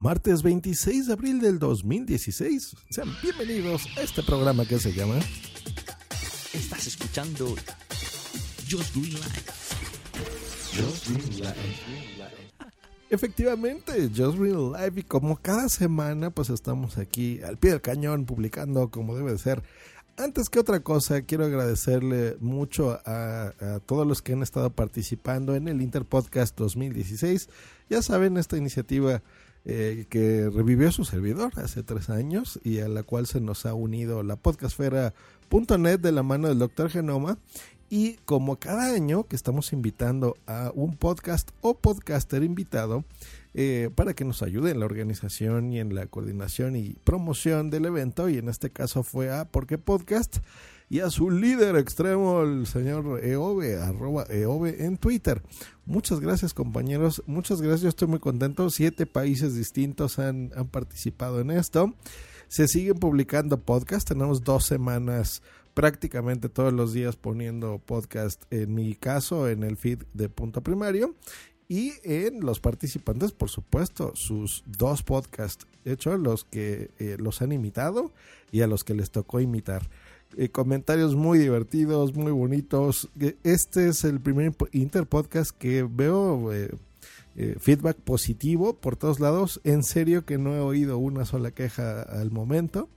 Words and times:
Martes 0.00 0.44
26 0.44 1.08
de 1.08 1.12
abril 1.12 1.40
del 1.40 1.58
2016. 1.58 2.76
Sean 2.88 3.08
bienvenidos 3.20 3.84
a 3.96 4.02
este 4.02 4.22
programa 4.22 4.64
que 4.64 4.78
se 4.78 4.92
llama 4.92 5.18
Estás 6.54 6.86
escuchando 6.86 7.56
Just 8.70 8.94
Green 8.94 9.14
Life. 9.14 9.52
Just 10.72 11.08
Green 11.08 11.38
Life. 11.40 11.84
Efectivamente, 13.10 14.08
Just 14.14 14.38
Real 14.38 14.70
Life 14.70 15.00
y 15.00 15.02
como 15.02 15.36
cada 15.36 15.68
semana 15.68 16.30
pues 16.30 16.50
estamos 16.50 16.96
aquí 16.96 17.40
al 17.42 17.56
pie 17.56 17.72
del 17.72 17.80
cañón 17.80 18.24
publicando 18.24 18.92
como 18.92 19.16
debe 19.16 19.32
de 19.32 19.38
ser. 19.38 19.64
Antes 20.16 20.48
que 20.48 20.60
otra 20.60 20.78
cosa, 20.78 21.22
quiero 21.22 21.44
agradecerle 21.44 22.36
mucho 22.38 23.00
a, 23.04 23.52
a 23.60 23.80
todos 23.80 24.06
los 24.06 24.22
que 24.22 24.34
han 24.34 24.44
estado 24.44 24.70
participando 24.70 25.56
en 25.56 25.66
el 25.66 25.82
Interpodcast 25.82 26.56
2016. 26.56 27.48
Ya 27.90 28.00
saben, 28.00 28.36
esta 28.36 28.56
iniciativa 28.56 29.22
eh, 29.64 30.06
que 30.08 30.48
revivió 30.50 30.90
su 30.92 31.04
servidor 31.04 31.52
hace 31.56 31.82
tres 31.82 32.10
años 32.10 32.60
y 32.64 32.80
a 32.80 32.88
la 32.88 33.02
cual 33.02 33.26
se 33.26 33.40
nos 33.40 33.66
ha 33.66 33.74
unido 33.74 34.22
la 34.22 34.36
podcastfera.net 34.36 36.00
de 36.00 36.12
la 36.12 36.22
mano 36.22 36.48
del 36.48 36.58
Dr. 36.58 36.90
Genoma. 36.90 37.38
Y 37.90 38.14
como 38.26 38.56
cada 38.56 38.92
año 38.92 39.24
que 39.24 39.36
estamos 39.36 39.72
invitando 39.72 40.36
a 40.46 40.70
un 40.74 40.96
podcast 40.96 41.50
o 41.62 41.74
podcaster 41.74 42.42
invitado 42.42 43.04
eh, 43.60 43.90
para 43.92 44.14
que 44.14 44.24
nos 44.24 44.44
ayude 44.44 44.70
en 44.70 44.78
la 44.78 44.86
organización 44.86 45.72
y 45.72 45.80
en 45.80 45.92
la 45.92 46.06
coordinación 46.06 46.76
y 46.76 46.90
promoción 47.02 47.70
del 47.70 47.86
evento, 47.86 48.28
y 48.28 48.38
en 48.38 48.48
este 48.48 48.70
caso 48.70 49.02
fue 49.02 49.32
a 49.32 49.46
Porque 49.46 49.78
Podcast 49.78 50.36
y 50.88 51.00
a 51.00 51.10
su 51.10 51.28
líder 51.28 51.74
extremo, 51.74 52.42
el 52.42 52.68
señor 52.68 53.18
Eove, 53.20 53.82
arroba 53.82 54.26
Eove 54.30 54.84
en 54.84 54.96
Twitter. 54.96 55.42
Muchas 55.86 56.20
gracias 56.20 56.54
compañeros, 56.54 57.24
muchas 57.26 57.60
gracias, 57.60 57.80
yo 57.80 57.88
estoy 57.88 58.06
muy 58.06 58.20
contento. 58.20 58.70
Siete 58.70 59.06
países 59.06 59.56
distintos 59.56 60.20
han, 60.20 60.50
participado 60.70 61.40
en 61.40 61.50
esto. 61.50 61.96
Se 62.46 62.68
siguen 62.68 63.00
publicando 63.00 63.60
podcasts, 63.60 64.04
tenemos 64.04 64.44
dos 64.44 64.66
semanas 64.66 65.42
prácticamente 65.74 66.48
todos 66.48 66.72
los 66.72 66.92
días 66.92 67.16
poniendo 67.16 67.80
podcast, 67.84 68.40
en 68.52 68.72
mi 68.72 68.94
caso, 68.94 69.48
en 69.48 69.64
el 69.64 69.76
feed 69.76 70.04
de 70.14 70.28
punto 70.28 70.62
primario. 70.62 71.16
Y 71.68 71.92
en 72.02 72.40
los 72.40 72.60
participantes, 72.60 73.32
por 73.32 73.50
supuesto, 73.50 74.12
sus 74.16 74.64
dos 74.66 75.02
podcasts 75.02 75.66
hechos, 75.84 76.18
los 76.18 76.44
que 76.44 76.90
eh, 76.98 77.16
los 77.18 77.42
han 77.42 77.52
imitado 77.52 78.10
y 78.50 78.62
a 78.62 78.66
los 78.66 78.84
que 78.84 78.94
les 78.94 79.10
tocó 79.10 79.40
imitar. 79.40 79.88
Eh, 80.36 80.50
comentarios 80.50 81.14
muy 81.14 81.38
divertidos, 81.38 82.14
muy 82.14 82.32
bonitos. 82.32 83.08
Eh, 83.20 83.36
Este 83.44 83.88
es 83.88 84.04
el 84.04 84.20
primer 84.20 84.54
interpodcast 84.72 85.52
que 85.56 85.82
veo 85.82 86.52
eh, 86.52 86.70
feedback 87.58 87.96
positivo 87.98 88.74
por 88.74 88.96
todos 88.96 89.20
lados. 89.20 89.60
En 89.64 89.82
serio 89.82 90.24
que 90.24 90.38
no 90.38 90.54
he 90.54 90.60
oído 90.60 90.98
una 90.98 91.24
sola 91.24 91.50
queja 91.50 92.02
al 92.02 92.30
momento. 92.30 92.88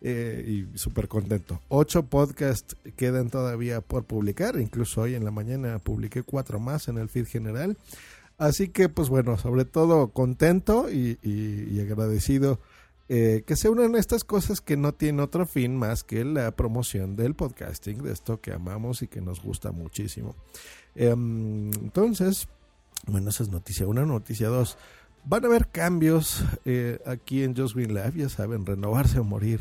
Eh, 0.00 0.66
y 0.72 0.78
súper 0.78 1.08
contento. 1.08 1.60
Ocho 1.68 2.04
podcasts 2.04 2.76
quedan 2.96 3.30
todavía 3.30 3.80
por 3.80 4.04
publicar. 4.04 4.60
Incluso 4.60 5.02
hoy 5.02 5.16
en 5.16 5.24
la 5.24 5.32
mañana 5.32 5.80
publiqué 5.80 6.22
cuatro 6.22 6.60
más 6.60 6.86
en 6.86 6.98
el 6.98 7.08
feed 7.08 7.26
general. 7.26 7.76
Así 8.38 8.68
que, 8.68 8.88
pues 8.88 9.08
bueno, 9.08 9.36
sobre 9.36 9.64
todo 9.64 10.12
contento 10.12 10.88
y, 10.88 11.80
agradecido 11.80 12.60
eh, 13.08 13.42
que 13.44 13.56
se 13.56 13.68
unan 13.68 13.96
estas 13.96 14.22
cosas 14.22 14.60
que 14.60 14.76
no 14.76 14.92
tienen 14.92 15.20
otro 15.20 15.46
fin 15.46 15.76
más 15.76 16.04
que 16.04 16.24
la 16.24 16.52
promoción 16.52 17.16
del 17.16 17.34
podcasting, 17.34 18.02
de 18.02 18.12
esto 18.12 18.40
que 18.40 18.52
amamos 18.52 19.02
y 19.02 19.08
que 19.08 19.20
nos 19.20 19.42
gusta 19.42 19.72
muchísimo. 19.72 20.36
Em, 20.94 21.72
entonces, 21.72 22.46
bueno, 23.06 23.30
esa 23.30 23.42
es 23.42 23.48
noticia 23.48 23.86
una. 23.88 24.04
Noticia 24.04 24.48
dos, 24.48 24.78
van 25.24 25.44
a 25.44 25.48
haber 25.48 25.68
cambios 25.68 26.44
eh, 26.64 27.00
aquí 27.06 27.42
en 27.42 27.56
Just 27.56 27.74
Green 27.74 27.94
Life, 27.94 28.12
ya 28.16 28.28
saben, 28.28 28.64
renovarse 28.64 29.18
o 29.18 29.24
morir. 29.24 29.60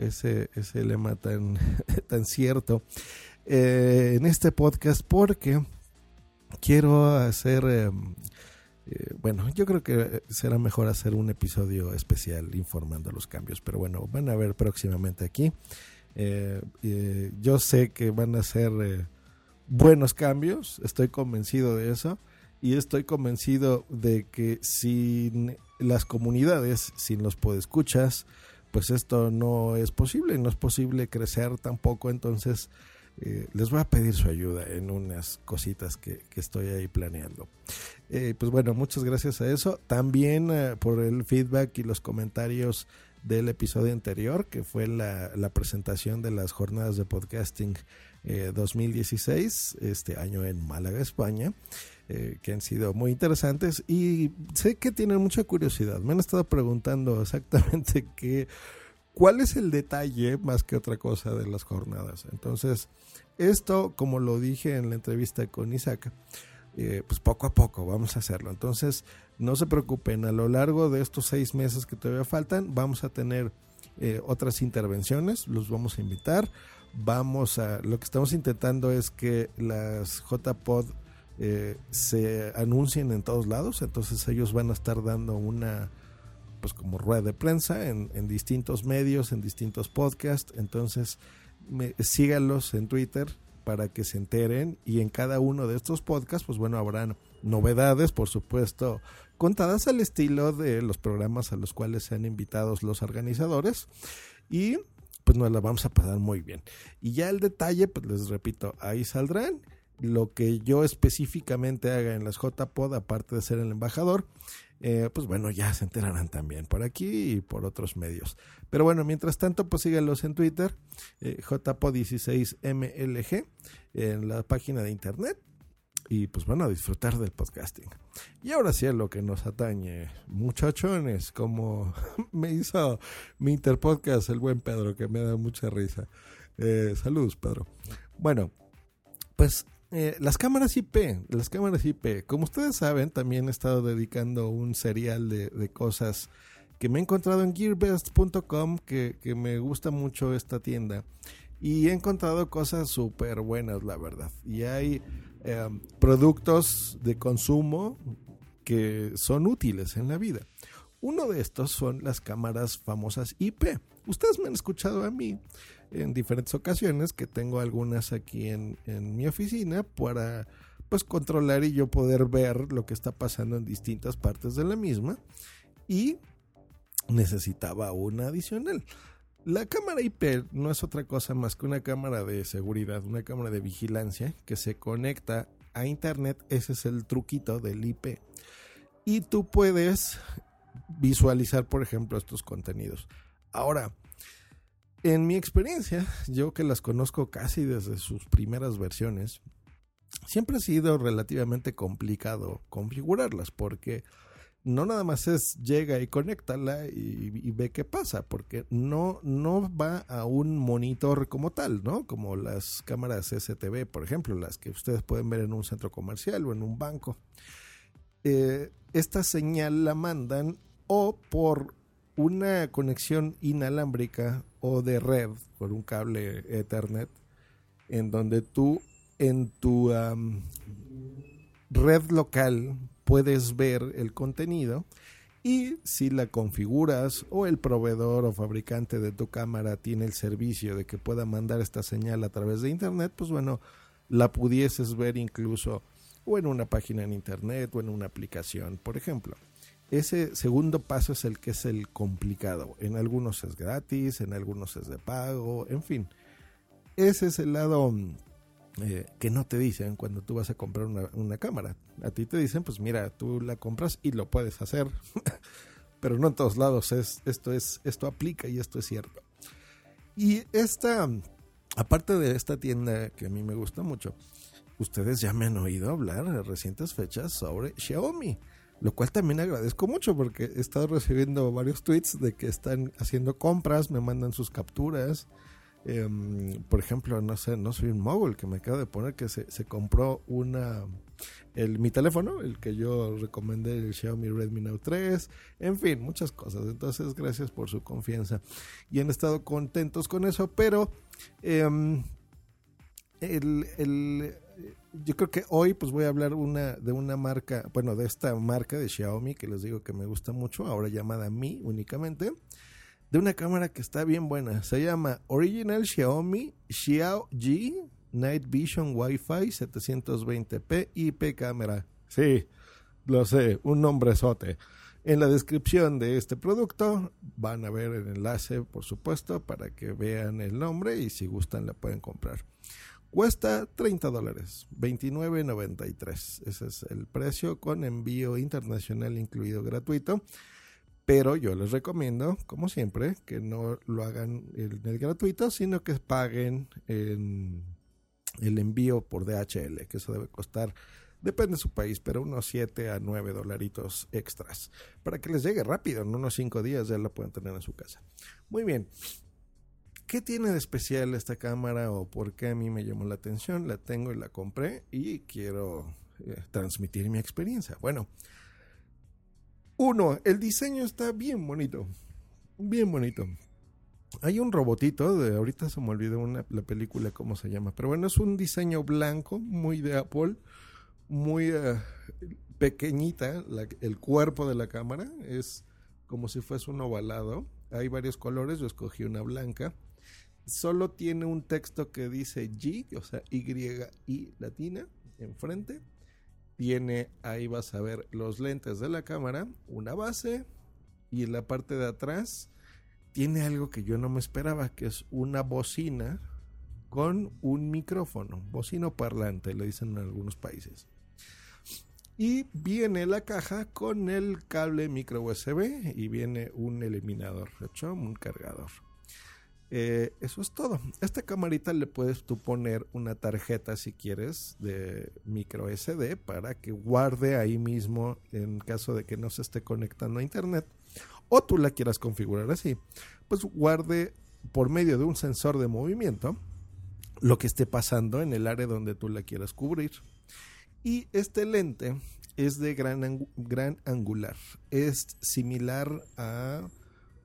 Ese, 0.00 0.48
ese 0.54 0.82
lema 0.82 1.14
tan, 1.14 1.58
tan 2.08 2.24
cierto 2.24 2.82
eh, 3.44 4.14
en 4.16 4.24
este 4.24 4.50
podcast 4.50 5.02
porque 5.06 5.62
quiero 6.58 7.16
hacer 7.16 7.64
eh, 7.68 7.90
eh, 8.86 9.14
bueno, 9.20 9.46
yo 9.50 9.66
creo 9.66 9.82
que 9.82 10.22
será 10.30 10.58
mejor 10.58 10.88
hacer 10.88 11.14
un 11.14 11.28
episodio 11.28 11.92
especial 11.92 12.54
informando 12.54 13.10
los 13.12 13.26
cambios, 13.26 13.60
pero 13.60 13.78
bueno, 13.78 14.08
van 14.10 14.30
a 14.30 14.36
ver 14.36 14.54
próximamente 14.54 15.26
aquí. 15.26 15.52
Yo 17.40 17.58
sé 17.58 17.90
que 17.90 18.10
van 18.10 18.36
a 18.36 18.42
ser 18.42 19.06
buenos 19.68 20.14
cambios, 20.14 20.80
estoy 20.82 21.08
convencido 21.08 21.76
de 21.76 21.92
eso, 21.92 22.18
y 22.62 22.74
estoy 22.76 23.04
convencido 23.04 23.84
de 23.90 24.24
que 24.24 24.58
sin 24.62 25.58
las 25.78 26.04
comunidades, 26.04 26.92
sin 26.96 27.22
los 27.22 27.36
podescuchas, 27.36 28.26
pues 28.70 28.90
esto 28.90 29.30
no 29.30 29.76
es 29.76 29.90
posible, 29.90 30.38
no 30.38 30.48
es 30.48 30.56
posible 30.56 31.08
crecer 31.08 31.58
tampoco, 31.58 32.10
entonces 32.10 32.70
eh, 33.20 33.48
les 33.52 33.70
voy 33.70 33.80
a 33.80 33.84
pedir 33.84 34.14
su 34.14 34.28
ayuda 34.28 34.66
en 34.68 34.90
unas 34.90 35.40
cositas 35.44 35.96
que, 35.96 36.20
que 36.30 36.40
estoy 36.40 36.68
ahí 36.68 36.88
planeando. 36.88 37.48
Eh, 38.08 38.34
pues 38.36 38.50
bueno, 38.50 38.74
muchas 38.74 39.04
gracias 39.04 39.40
a 39.40 39.50
eso. 39.50 39.80
También 39.86 40.50
eh, 40.50 40.76
por 40.78 41.00
el 41.00 41.24
feedback 41.24 41.78
y 41.78 41.82
los 41.82 42.00
comentarios 42.00 42.86
del 43.22 43.48
episodio 43.48 43.92
anterior, 43.92 44.46
que 44.46 44.64
fue 44.64 44.86
la, 44.86 45.30
la 45.36 45.50
presentación 45.50 46.22
de 46.22 46.30
las 46.30 46.52
jornadas 46.52 46.96
de 46.96 47.04
podcasting 47.04 47.76
eh, 48.24 48.52
2016, 48.54 49.78
este 49.80 50.18
año 50.18 50.44
en 50.44 50.66
Málaga, 50.66 51.00
España, 51.00 51.52
eh, 52.12 52.38
que 52.42 52.52
han 52.52 52.60
sido 52.60 52.92
muy 52.92 53.12
interesantes 53.12 53.84
y 53.86 54.32
sé 54.52 54.74
que 54.74 54.90
tienen 54.90 55.18
mucha 55.18 55.44
curiosidad. 55.44 56.00
Me 56.00 56.12
han 56.12 56.18
estado 56.18 56.42
preguntando 56.42 57.22
exactamente 57.22 58.04
qué, 58.16 58.48
cuál 59.14 59.40
es 59.40 59.54
el 59.54 59.70
detalle 59.70 60.36
más 60.36 60.64
que 60.64 60.74
otra 60.74 60.96
cosa 60.96 61.36
de 61.36 61.46
las 61.46 61.62
jornadas. 61.62 62.26
Entonces, 62.32 62.88
esto, 63.38 63.94
como 63.94 64.18
lo 64.18 64.40
dije 64.40 64.76
en 64.76 64.88
la 64.88 64.96
entrevista 64.96 65.46
con 65.46 65.72
Isaac, 65.72 66.12
eh, 66.76 67.04
pues 67.06 67.20
poco 67.20 67.46
a 67.46 67.54
poco 67.54 67.86
vamos 67.86 68.16
a 68.16 68.18
hacerlo. 68.18 68.50
Entonces, 68.50 69.04
no 69.38 69.54
se 69.54 69.66
preocupen, 69.66 70.24
a 70.24 70.32
lo 70.32 70.48
largo 70.48 70.90
de 70.90 71.02
estos 71.02 71.26
seis 71.26 71.54
meses 71.54 71.86
que 71.86 71.94
todavía 71.94 72.24
faltan, 72.24 72.74
vamos 72.74 73.04
a 73.04 73.10
tener 73.10 73.52
eh, 74.00 74.20
otras 74.26 74.62
intervenciones, 74.62 75.46
los 75.46 75.70
vamos 75.70 75.96
a 75.96 76.02
invitar. 76.02 76.50
Vamos 76.92 77.60
a, 77.60 77.78
lo 77.82 78.00
que 78.00 78.04
estamos 78.04 78.32
intentando 78.32 78.90
es 78.90 79.12
que 79.12 79.48
las 79.56 80.24
JPod 80.28 80.86
eh, 81.42 81.78
se 81.88 82.52
anuncien 82.54 83.10
en 83.12 83.22
todos 83.22 83.46
lados, 83.46 83.80
entonces 83.80 84.28
ellos 84.28 84.52
van 84.52 84.68
a 84.68 84.74
estar 84.74 85.02
dando 85.02 85.36
una, 85.36 85.90
pues 86.60 86.74
como 86.74 86.98
rueda 86.98 87.22
de 87.22 87.32
prensa 87.32 87.88
en, 87.88 88.28
distintos 88.28 88.84
medios, 88.84 89.32
en 89.32 89.40
distintos 89.40 89.88
podcasts, 89.88 90.52
entonces 90.58 91.18
me, 91.66 91.94
síganlos 91.98 92.74
en 92.74 92.88
Twitter 92.88 93.38
para 93.64 93.88
que 93.88 94.04
se 94.04 94.18
enteren 94.18 94.76
y 94.84 95.00
en 95.00 95.08
cada 95.08 95.40
uno 95.40 95.66
de 95.66 95.76
estos 95.76 96.02
podcasts, 96.02 96.46
pues 96.46 96.58
bueno, 96.58 96.76
habrán 96.76 97.16
novedades, 97.42 98.12
por 98.12 98.28
supuesto, 98.28 99.00
contadas 99.38 99.88
al 99.88 100.00
estilo 100.00 100.52
de 100.52 100.82
los 100.82 100.98
programas 100.98 101.54
a 101.54 101.56
los 101.56 101.72
cuales 101.72 102.02
sean 102.02 102.26
invitados 102.26 102.82
los 102.82 103.00
organizadores. 103.00 103.88
Y 104.50 104.76
pues 105.24 105.38
nos 105.38 105.50
la 105.50 105.60
vamos 105.60 105.86
a 105.86 105.88
pasar 105.88 106.18
muy 106.18 106.42
bien. 106.42 106.62
Y 107.00 107.12
ya 107.12 107.30
el 107.30 107.40
detalle, 107.40 107.88
pues 107.88 108.04
les 108.04 108.28
repito, 108.28 108.74
ahí 108.80 109.04
saldrán 109.04 109.62
lo 110.00 110.32
que 110.32 110.60
yo 110.60 110.84
específicamente 110.84 111.90
haga 111.90 112.14
en 112.14 112.24
las 112.24 112.36
JPod, 112.36 112.94
aparte 112.94 113.36
de 113.36 113.42
ser 113.42 113.58
el 113.58 113.70
embajador, 113.70 114.26
eh, 114.80 115.10
pues 115.12 115.26
bueno, 115.26 115.50
ya 115.50 115.74
se 115.74 115.84
enterarán 115.84 116.28
también 116.28 116.64
por 116.64 116.82
aquí 116.82 117.32
y 117.32 117.40
por 117.42 117.66
otros 117.66 117.96
medios. 117.96 118.38
Pero 118.70 118.84
bueno, 118.84 119.04
mientras 119.04 119.36
tanto, 119.36 119.68
pues 119.68 119.82
síganlos 119.82 120.24
en 120.24 120.34
Twitter, 120.34 120.74
eh, 121.20 121.38
JPod16MLG, 121.42 123.44
en 123.94 124.28
la 124.28 124.42
página 124.42 124.82
de 124.82 124.90
internet. 124.90 125.38
Y 126.08 126.26
pues 126.26 126.44
van 126.44 126.62
a 126.62 126.68
disfrutar 126.68 127.18
del 127.18 127.30
podcasting. 127.30 127.88
Y 128.42 128.50
ahora 128.50 128.72
sí 128.72 128.86
a 128.86 128.92
lo 128.92 129.08
que 129.08 129.22
nos 129.22 129.46
atañe, 129.46 130.10
muchachones, 130.26 131.30
como 131.30 131.94
me 132.32 132.50
hizo 132.50 132.98
mi 133.38 133.52
interpodcast 133.52 134.28
el 134.30 134.40
buen 134.40 134.60
Pedro, 134.60 134.96
que 134.96 135.06
me 135.06 135.20
da 135.20 135.36
mucha 135.36 135.70
risa. 135.70 136.08
Eh, 136.58 136.94
saludos, 136.96 137.36
Pedro. 137.36 137.64
Bueno, 138.18 138.50
pues 139.36 139.66
eh, 139.90 140.16
las 140.20 140.38
cámaras 140.38 140.76
IP, 140.76 140.96
las 141.28 141.48
cámaras 141.48 141.84
IP, 141.84 142.24
como 142.26 142.44
ustedes 142.44 142.76
saben, 142.76 143.10
también 143.10 143.48
he 143.48 143.50
estado 143.50 143.82
dedicando 143.82 144.48
un 144.48 144.74
serial 144.74 145.28
de, 145.28 145.48
de 145.48 145.68
cosas 145.68 146.28
que 146.80 146.88
me 146.88 146.98
he 146.98 147.02
encontrado 147.02 147.42
en 147.42 147.54
gearbest.com, 147.54 148.78
que, 148.78 149.18
que 149.20 149.34
me 149.34 149.58
gusta 149.58 149.90
mucho 149.90 150.32
esta 150.32 150.60
tienda. 150.60 151.04
Y 151.60 151.88
he 151.88 151.92
encontrado 151.92 152.48
cosas 152.48 152.88
súper 152.88 153.42
buenas, 153.42 153.82
la 153.82 153.98
verdad. 153.98 154.30
Y 154.46 154.62
hay 154.62 155.02
eh, 155.44 155.68
productos 155.98 156.98
de 157.02 157.18
consumo 157.18 157.98
que 158.64 159.12
son 159.16 159.46
útiles 159.46 159.98
en 159.98 160.08
la 160.08 160.16
vida. 160.16 160.46
Uno 161.02 161.28
de 161.28 161.40
estos 161.42 161.70
son 161.70 162.02
las 162.02 162.22
cámaras 162.22 162.78
famosas 162.78 163.36
IP. 163.38 163.78
Ustedes 164.06 164.38
me 164.38 164.48
han 164.48 164.54
escuchado 164.54 165.04
a 165.04 165.10
mí 165.10 165.38
en 165.92 166.14
diferentes 166.14 166.54
ocasiones 166.54 167.12
que 167.12 167.26
tengo 167.26 167.60
algunas 167.60 168.12
aquí 168.12 168.48
en, 168.48 168.78
en 168.86 169.16
mi 169.16 169.26
oficina 169.26 169.82
para 169.82 170.46
pues 170.88 171.04
controlar 171.04 171.64
y 171.64 171.72
yo 171.72 171.86
poder 171.86 172.26
ver 172.26 172.72
lo 172.72 172.84
que 172.84 172.94
está 172.94 173.12
pasando 173.12 173.56
en 173.56 173.64
distintas 173.64 174.16
partes 174.16 174.56
de 174.56 174.64
la 174.64 174.76
misma 174.76 175.18
y 175.86 176.16
necesitaba 177.08 177.92
una 177.92 178.28
adicional. 178.28 178.84
La 179.44 179.64
cámara 179.66 180.02
IP 180.02 180.52
no 180.52 180.70
es 180.70 180.82
otra 180.82 181.04
cosa 181.04 181.32
más 181.34 181.56
que 181.56 181.64
una 181.64 181.80
cámara 181.80 182.24
de 182.24 182.44
seguridad, 182.44 183.04
una 183.04 183.22
cámara 183.22 183.50
de 183.50 183.60
vigilancia 183.60 184.34
que 184.44 184.56
se 184.56 184.76
conecta 184.76 185.48
a 185.72 185.86
internet. 185.86 186.44
Ese 186.50 186.72
es 186.72 186.84
el 186.84 187.06
truquito 187.06 187.58
del 187.58 187.84
IP. 187.84 188.18
Y 189.04 189.22
tú 189.22 189.48
puedes 189.48 190.18
visualizar, 190.88 191.64
por 191.64 191.82
ejemplo, 191.82 192.18
estos 192.18 192.42
contenidos. 192.42 193.08
Ahora, 193.52 193.92
en 195.02 195.26
mi 195.26 195.36
experiencia, 195.36 196.06
yo 196.26 196.52
que 196.52 196.64
las 196.64 196.80
conozco 196.80 197.30
casi 197.30 197.64
desde 197.64 197.96
sus 197.96 198.24
primeras 198.26 198.78
versiones, 198.78 199.40
siempre 200.26 200.56
ha 200.56 200.60
sido 200.60 200.98
relativamente 200.98 201.74
complicado 201.74 202.62
configurarlas 202.68 203.50
porque 203.50 204.04
no 204.62 204.84
nada 204.84 205.04
más 205.04 205.26
es 205.26 205.54
llega 205.62 206.00
y 206.00 206.06
conéctala 206.06 206.86
y, 206.86 207.30
y, 207.42 207.50
ve 207.50 207.70
qué 207.70 207.84
pasa, 207.84 208.28
porque 208.28 208.66
no, 208.68 209.20
no 209.22 209.74
va 209.74 209.98
a 210.00 210.26
un 210.26 210.58
monitor 210.58 211.28
como 211.28 211.50
tal, 211.50 211.82
¿no? 211.82 212.06
Como 212.06 212.36
las 212.36 212.82
cámaras 212.82 213.28
STV, 213.28 213.86
por 213.86 214.04
ejemplo, 214.04 214.34
las 214.34 214.58
que 214.58 214.70
ustedes 214.70 215.02
pueden 215.02 215.30
ver 215.30 215.40
en 215.40 215.54
un 215.54 215.64
centro 215.64 215.90
comercial 215.90 216.44
o 216.44 216.52
en 216.52 216.62
un 216.62 216.78
banco. 216.78 217.16
Eh, 218.22 218.70
esta 218.92 219.22
señal 219.22 219.84
la 219.84 219.94
mandan 219.94 220.58
o 220.86 221.16
por 221.30 221.74
una 222.16 222.70
conexión 222.70 223.36
inalámbrica 223.40 224.44
o 224.60 224.82
de 224.82 225.00
red, 225.00 225.30
por 225.58 225.72
un 225.72 225.82
cable 225.82 226.44
Ethernet, 226.48 227.08
en 227.88 228.10
donde 228.10 228.42
tú 228.42 228.80
en 229.18 229.50
tu 229.60 229.90
red 231.70 232.10
local 232.10 232.76
puedes 233.04 233.56
ver 233.56 233.92
el 233.96 234.12
contenido 234.12 234.84
y 235.42 235.76
si 235.84 236.10
la 236.10 236.26
configuras 236.26 237.24
o 237.30 237.46
el 237.46 237.58
proveedor 237.58 238.26
o 238.26 238.32
fabricante 238.32 238.98
de 238.98 239.10
tu 239.10 239.28
cámara 239.30 239.76
tiene 239.76 240.04
el 240.04 240.12
servicio 240.12 240.76
de 240.76 240.84
que 240.84 240.98
pueda 240.98 241.24
mandar 241.24 241.60
esta 241.60 241.82
señal 241.82 242.24
a 242.24 242.28
través 242.28 242.60
de 242.60 242.68
internet, 242.68 243.12
pues 243.16 243.30
bueno, 243.30 243.60
la 244.08 244.32
pudieses 244.32 244.96
ver 244.96 245.16
incluso 245.16 245.82
o 246.24 246.36
en 246.36 246.46
una 246.46 246.66
página 246.66 247.02
en 247.04 247.12
internet 247.12 247.74
o 247.74 247.80
en 247.80 247.88
una 247.88 248.06
aplicación, 248.06 248.78
por 248.82 248.96
ejemplo. 248.96 249.34
Ese 249.90 250.36
segundo 250.36 250.80
paso 250.80 251.12
es 251.12 251.24
el 251.24 251.38
que 251.38 251.50
es 251.50 251.64
el 251.64 251.88
complicado. 251.88 252.76
En 252.78 252.96
algunos 252.96 253.42
es 253.42 253.56
gratis, 253.56 254.20
en 254.20 254.32
algunos 254.32 254.76
es 254.76 254.86
de 254.88 254.98
pago, 254.98 255.66
en 255.68 255.82
fin. 255.82 256.08
Ese 256.96 257.26
es 257.26 257.38
el 257.40 257.52
lado 257.52 257.92
eh, 258.82 259.06
que 259.18 259.30
no 259.30 259.46
te 259.46 259.58
dicen 259.58 259.96
cuando 259.96 260.22
tú 260.22 260.34
vas 260.34 260.48
a 260.50 260.54
comprar 260.54 260.86
una, 260.86 261.10
una, 261.14 261.38
cámara. 261.38 261.74
A 262.02 262.10
ti 262.10 262.24
te 262.24 262.36
dicen, 262.36 262.62
pues 262.62 262.78
mira, 262.78 263.10
tú 263.10 263.40
la 263.40 263.56
compras 263.56 263.98
y 264.02 264.12
lo 264.12 264.30
puedes 264.30 264.62
hacer. 264.62 264.86
Pero 266.00 266.18
no 266.18 266.28
en 266.28 266.34
todos 266.34 266.56
lados 266.56 266.92
es, 266.92 267.20
esto 267.24 267.52
es, 267.52 267.80
esto 267.84 268.06
aplica 268.06 268.48
y 268.48 268.58
esto 268.58 268.78
es 268.78 268.86
cierto. 268.86 269.22
Y 270.16 270.44
esta, 270.52 271.08
aparte 271.76 272.16
de 272.18 272.36
esta 272.36 272.56
tienda 272.58 273.10
que 273.10 273.26
a 273.26 273.28
mí 273.30 273.42
me 273.42 273.54
gusta 273.54 273.82
mucho, 273.82 274.14
ustedes 274.78 275.20
ya 275.20 275.32
me 275.32 275.46
han 275.46 275.56
oído 275.58 275.90
hablar 275.90 276.26
en 276.26 276.44
recientes 276.44 276.94
fechas 276.94 277.32
sobre 277.32 277.74
Xiaomi. 277.76 278.38
Lo 278.80 278.92
cual 278.92 279.12
también 279.12 279.40
agradezco 279.40 279.86
mucho 279.86 280.16
porque 280.16 280.44
he 280.44 280.60
estado 280.60 280.86
recibiendo 280.86 281.52
varios 281.52 281.82
tweets 281.82 282.18
de 282.18 282.34
que 282.34 282.46
están 282.46 282.92
haciendo 282.98 283.36
compras, 283.36 283.90
me 283.90 284.00
mandan 284.00 284.32
sus 284.32 284.50
capturas. 284.50 285.28
Eh, 285.84 286.08
por 286.68 286.80
ejemplo, 286.80 287.20
no 287.20 287.36
sé, 287.36 287.56
no 287.56 287.72
soy 287.72 287.90
un 287.90 288.00
mogul 288.00 288.36
que 288.36 288.46
me 288.46 288.56
acaba 288.56 288.78
de 288.78 288.86
poner 288.86 289.14
que 289.14 289.28
se, 289.28 289.64
compró 289.64 290.22
una 290.26 290.84
el, 291.54 291.78
mi 291.78 291.90
teléfono, 291.90 292.40
el 292.40 292.58
que 292.58 292.74
yo 292.74 293.16
recomendé, 293.16 293.78
el 293.78 293.94
Xiaomi 293.94 294.28
Redmi 294.28 294.60
Note 294.60 294.82
3, 294.84 295.30
en 295.58 295.78
fin, 295.78 296.00
muchas 296.00 296.32
cosas. 296.32 296.66
Entonces, 296.66 297.14
gracias 297.14 297.50
por 297.50 297.68
su 297.68 297.82
confianza. 297.82 298.40
Y 298.90 299.00
han 299.00 299.10
estado 299.10 299.44
contentos 299.44 300.08
con 300.08 300.24
eso, 300.24 300.48
pero 300.48 300.90
eh, 301.42 301.68
el, 303.20 303.66
el, 303.76 304.34
yo 304.92 305.16
creo 305.16 305.30
que 305.30 305.44
hoy 305.48 305.74
pues 305.74 305.92
voy 305.92 306.04
a 306.04 306.08
hablar 306.08 306.30
de 306.30 306.92
una 306.92 307.16
marca, 307.16 307.68
bueno, 307.72 307.96
de 307.96 308.06
esta 308.06 308.34
marca 308.34 308.78
de 308.78 308.88
Xiaomi 308.88 309.34
que 309.34 309.46
les 309.46 309.62
digo 309.62 309.82
que 309.82 309.92
me 309.92 310.06
gusta 310.06 310.32
mucho, 310.32 310.66
ahora 310.66 310.88
llamada 310.88 311.30
Mi 311.30 311.60
únicamente 311.62 312.32
de 313.10 313.18
una 313.18 313.34
cámara 313.34 313.70
que 313.70 313.80
está 313.80 314.04
bien 314.04 314.28
buena. 314.28 314.62
Se 314.62 314.82
llama 314.82 315.20
Original 315.26 315.84
Xiaomi 315.84 316.54
Xiao 316.68 317.28
G 317.30 317.88
Night 318.12 318.44
Vision 318.48 318.94
Wi-Fi 318.96 319.48
720p 319.48 320.88
IP 320.94 321.34
cámara. 321.34 321.86
Sí, 322.08 322.46
lo 323.06 323.24
sé, 323.24 323.58
un 323.62 323.80
nombrezote. 323.80 324.58
En 325.02 325.18
la 325.18 325.28
descripción 325.28 325.98
de 325.98 326.18
este 326.18 326.36
producto 326.36 327.12
van 327.36 327.64
a 327.64 327.70
ver 327.70 327.92
el 327.92 328.08
enlace, 328.08 328.62
por 328.62 328.84
supuesto, 328.84 329.40
para 329.40 329.70
que 329.70 329.92
vean 329.92 330.40
el 330.40 330.58
nombre 330.58 330.98
y 330.98 331.08
si 331.08 331.26
gustan 331.26 331.66
la 331.66 331.72
pueden 331.72 332.00
comprar. 332.00 332.44
Cuesta 333.10 333.66
30 333.66 334.08
dólares, 334.10 334.68
29.93. 334.78 336.46
Ese 336.46 336.66
es 336.66 336.84
el 336.84 337.06
precio 337.06 337.58
con 337.58 337.82
envío 337.82 338.38
internacional 338.38 339.18
incluido 339.18 339.64
gratuito. 339.64 340.22
Pero 341.06 341.34
yo 341.34 341.56
les 341.56 341.72
recomiendo, 341.72 342.38
como 342.46 342.68
siempre, 342.68 343.16
que 343.24 343.40
no 343.40 343.80
lo 343.86 344.04
hagan 344.04 344.44
en 344.54 344.80
el 344.84 344.98
gratuito, 344.98 345.50
sino 345.50 345.82
que 345.82 345.94
paguen 345.94 346.68
en 346.86 347.64
el 348.40 348.58
envío 348.58 349.00
por 349.00 349.24
DHL, 349.24 349.88
que 349.88 349.96
eso 349.96 350.12
debe 350.12 350.28
costar, 350.28 350.72
depende 351.20 351.52
de 351.52 351.56
su 351.56 351.70
país, 351.70 351.98
pero 351.98 352.22
unos 352.22 352.46
7 352.46 352.90
a 352.90 353.00
9 353.00 353.32
dolaritos 353.32 354.06
extras. 354.12 354.70
Para 355.02 355.20
que 355.20 355.30
les 355.30 355.42
llegue 355.42 355.64
rápido, 355.64 356.02
en 356.02 356.14
unos 356.14 356.34
5 356.34 356.62
días 356.62 356.86
ya 356.86 356.96
lo 356.96 357.12
pueden 357.12 357.32
tener 357.32 357.54
en 357.54 357.62
su 357.62 357.74
casa. 357.74 358.00
Muy 358.48 358.62
bien. 358.62 358.88
¿Qué 360.10 360.20
tiene 360.20 360.50
de 360.50 360.58
especial 360.58 361.14
esta 361.14 361.36
cámara 361.36 361.92
o 361.92 362.04
por 362.04 362.32
qué 362.32 362.48
a 362.48 362.54
mí 362.56 362.68
me 362.68 362.84
llamó 362.84 363.04
la 363.04 363.14
atención? 363.14 363.68
La 363.68 363.78
tengo 363.78 364.12
y 364.12 364.16
la 364.16 364.28
compré 364.28 364.82
y 364.90 365.20
quiero 365.20 365.94
eh, 366.26 366.42
transmitir 366.50 367.08
mi 367.08 367.20
experiencia. 367.20 367.78
Bueno, 367.80 368.08
uno, 369.76 370.18
el 370.24 370.40
diseño 370.40 370.84
está 370.84 371.12
bien 371.12 371.46
bonito. 371.46 371.86
Bien 372.58 372.90
bonito. 372.90 373.24
Hay 374.20 374.40
un 374.40 374.50
robotito, 374.50 375.16
de 375.16 375.36
ahorita 375.36 375.70
se 375.70 375.80
me 375.80 375.90
olvidó 375.90 376.18
una, 376.18 376.44
la 376.48 376.62
película 376.62 377.12
cómo 377.12 377.36
se 377.36 377.48
llama, 377.48 377.72
pero 377.76 377.90
bueno, 377.90 378.08
es 378.08 378.18
un 378.18 378.36
diseño 378.36 378.82
blanco, 378.82 379.38
muy 379.38 379.80
de 379.80 379.96
Apple, 379.96 380.34
muy 381.06 381.52
uh, 381.52 381.78
pequeñita, 382.58 383.44
el 383.80 384.00
cuerpo 384.00 384.48
de 384.48 384.56
la 384.56 384.66
cámara 384.66 385.08
es 385.24 385.64
como 386.08 386.26
si 386.26 386.40
fuese 386.40 386.68
un 386.72 386.80
ovalado. 386.80 387.46
Hay 387.70 387.86
varios 387.86 388.16
colores, 388.16 388.58
yo 388.58 388.66
escogí 388.66 389.04
una 389.04 389.22
blanca. 389.22 389.72
Solo 390.46 390.90
tiene 390.90 391.26
un 391.26 391.42
texto 391.42 391.92
que 391.92 392.08
dice 392.08 392.50
G, 392.50 392.86
o 392.96 393.02
sea, 393.02 393.22
Y 393.30 393.44
y 394.06 394.34
latina, 394.38 394.86
enfrente 395.18 395.80
tiene, 396.60 397.08
ahí 397.22 397.46
vas 397.46 397.72
a 397.72 397.80
ver 397.80 398.06
los 398.10 398.38
lentes 398.38 398.80
de 398.80 398.90
la 398.90 399.00
cámara, 399.00 399.48
una 399.66 399.94
base 399.94 400.44
y 401.10 401.22
en 401.22 401.32
la 401.32 401.46
parte 401.46 401.74
de 401.74 401.86
atrás 401.86 402.50
tiene 403.12 403.40
algo 403.40 403.70
que 403.70 403.82
yo 403.82 403.96
no 403.96 404.10
me 404.10 404.18
esperaba, 404.18 404.68
que 404.68 404.84
es 404.84 405.06
una 405.10 405.42
bocina 405.42 406.20
con 406.90 407.32
un 407.40 407.70
micrófono, 407.70 408.42
bocino 408.50 408.94
parlante, 408.94 409.54
le 409.54 409.64
dicen 409.64 409.92
en 409.92 409.98
algunos 410.00 410.36
países. 410.36 410.86
Y 412.18 412.44
viene 412.52 413.06
la 413.06 413.22
caja 413.22 413.64
con 413.64 414.10
el 414.10 414.46
cable 414.46 414.90
micro 414.90 415.22
USB 415.22 415.94
y 415.96 416.08
viene 416.08 416.50
un 416.52 416.82
eliminador, 416.82 417.48
un 417.84 418.12
cargador. 418.12 418.70
Eh, 419.70 420.12
eso 420.20 420.40
es 420.40 420.50
todo. 420.50 420.80
Esta 421.00 421.22
camarita 421.22 421.72
le 421.72 421.86
puedes 421.86 422.24
tú 422.24 422.38
poner 422.38 422.86
una 422.92 423.14
tarjeta 423.14 423.76
si 423.76 423.92
quieres 423.92 424.56
de 424.58 425.12
micro 425.24 425.68
SD 425.68 426.16
para 426.16 426.54
que 426.54 426.72
guarde 426.72 427.36
ahí 427.36 427.56
mismo 427.56 428.18
en 428.32 428.58
caso 428.58 428.94
de 428.94 429.04
que 429.04 429.16
no 429.16 429.30
se 429.30 429.42
esté 429.42 429.62
conectando 429.62 430.18
a 430.18 430.22
internet 430.22 430.66
o 431.28 431.42
tú 431.42 431.56
la 431.56 431.70
quieras 431.70 432.00
configurar 432.00 432.50
así. 432.50 432.76
Pues 433.28 433.44
guarde 433.44 434.12
por 434.50 434.68
medio 434.70 434.98
de 434.98 435.04
un 435.04 435.14
sensor 435.14 435.58
de 435.58 435.68
movimiento 435.68 436.36
lo 437.20 437.38
que 437.38 437.46
esté 437.46 437.66
pasando 437.66 438.22
en 438.22 438.32
el 438.32 438.46
área 438.46 438.66
donde 438.66 438.94
tú 438.94 439.08
la 439.08 439.22
quieras 439.22 439.52
cubrir. 439.52 439.92
Y 440.82 441.06
este 441.12 441.44
lente 441.44 442.00
es 442.36 442.58
de 442.58 442.74
gran, 442.74 443.28
gran 443.36 443.80
angular. 443.84 444.36
Es 444.70 445.06
similar 445.20 446.02
a, 446.16 446.66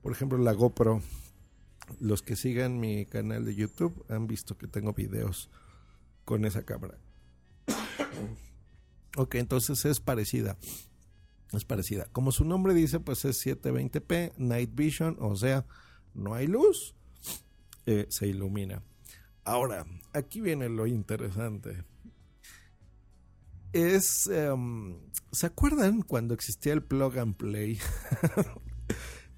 por 0.03 0.11
ejemplo, 0.11 0.37
la 0.37 0.53
GoPro 0.53 1.01
los 1.99 2.21
que 2.21 2.35
sigan 2.35 2.79
mi 2.79 3.05
canal 3.05 3.45
de 3.45 3.55
YouTube 3.55 4.05
han 4.09 4.27
visto 4.27 4.57
que 4.57 4.67
tengo 4.67 4.93
videos 4.93 5.49
con 6.23 6.45
esa 6.45 6.63
cámara. 6.63 6.97
ok, 9.17 9.35
entonces 9.35 9.85
es 9.85 9.99
parecida. 9.99 10.57
Es 11.53 11.63
parecida. 11.63 12.07
Como 12.11 12.31
su 12.31 12.43
nombre 12.43 12.73
dice, 12.73 12.99
pues 12.99 13.23
es 13.25 13.45
720p, 13.45 14.33
Night 14.37 14.71
Vision, 14.73 15.17
o 15.19 15.35
sea, 15.35 15.65
no 16.13 16.33
hay 16.33 16.47
luz, 16.47 16.95
eh, 17.85 18.07
se 18.09 18.27
ilumina. 18.27 18.81
Ahora, 19.43 19.85
aquí 20.13 20.41
viene 20.41 20.69
lo 20.69 20.87
interesante. 20.87 21.83
es... 23.73 24.27
em, 24.27 24.97
¿Se 25.31 25.47
acuerdan 25.47 26.01
cuando 26.01 26.33
existía 26.33 26.71
el 26.73 26.81
plug 26.81 27.19
and 27.19 27.35
play? 27.35 27.77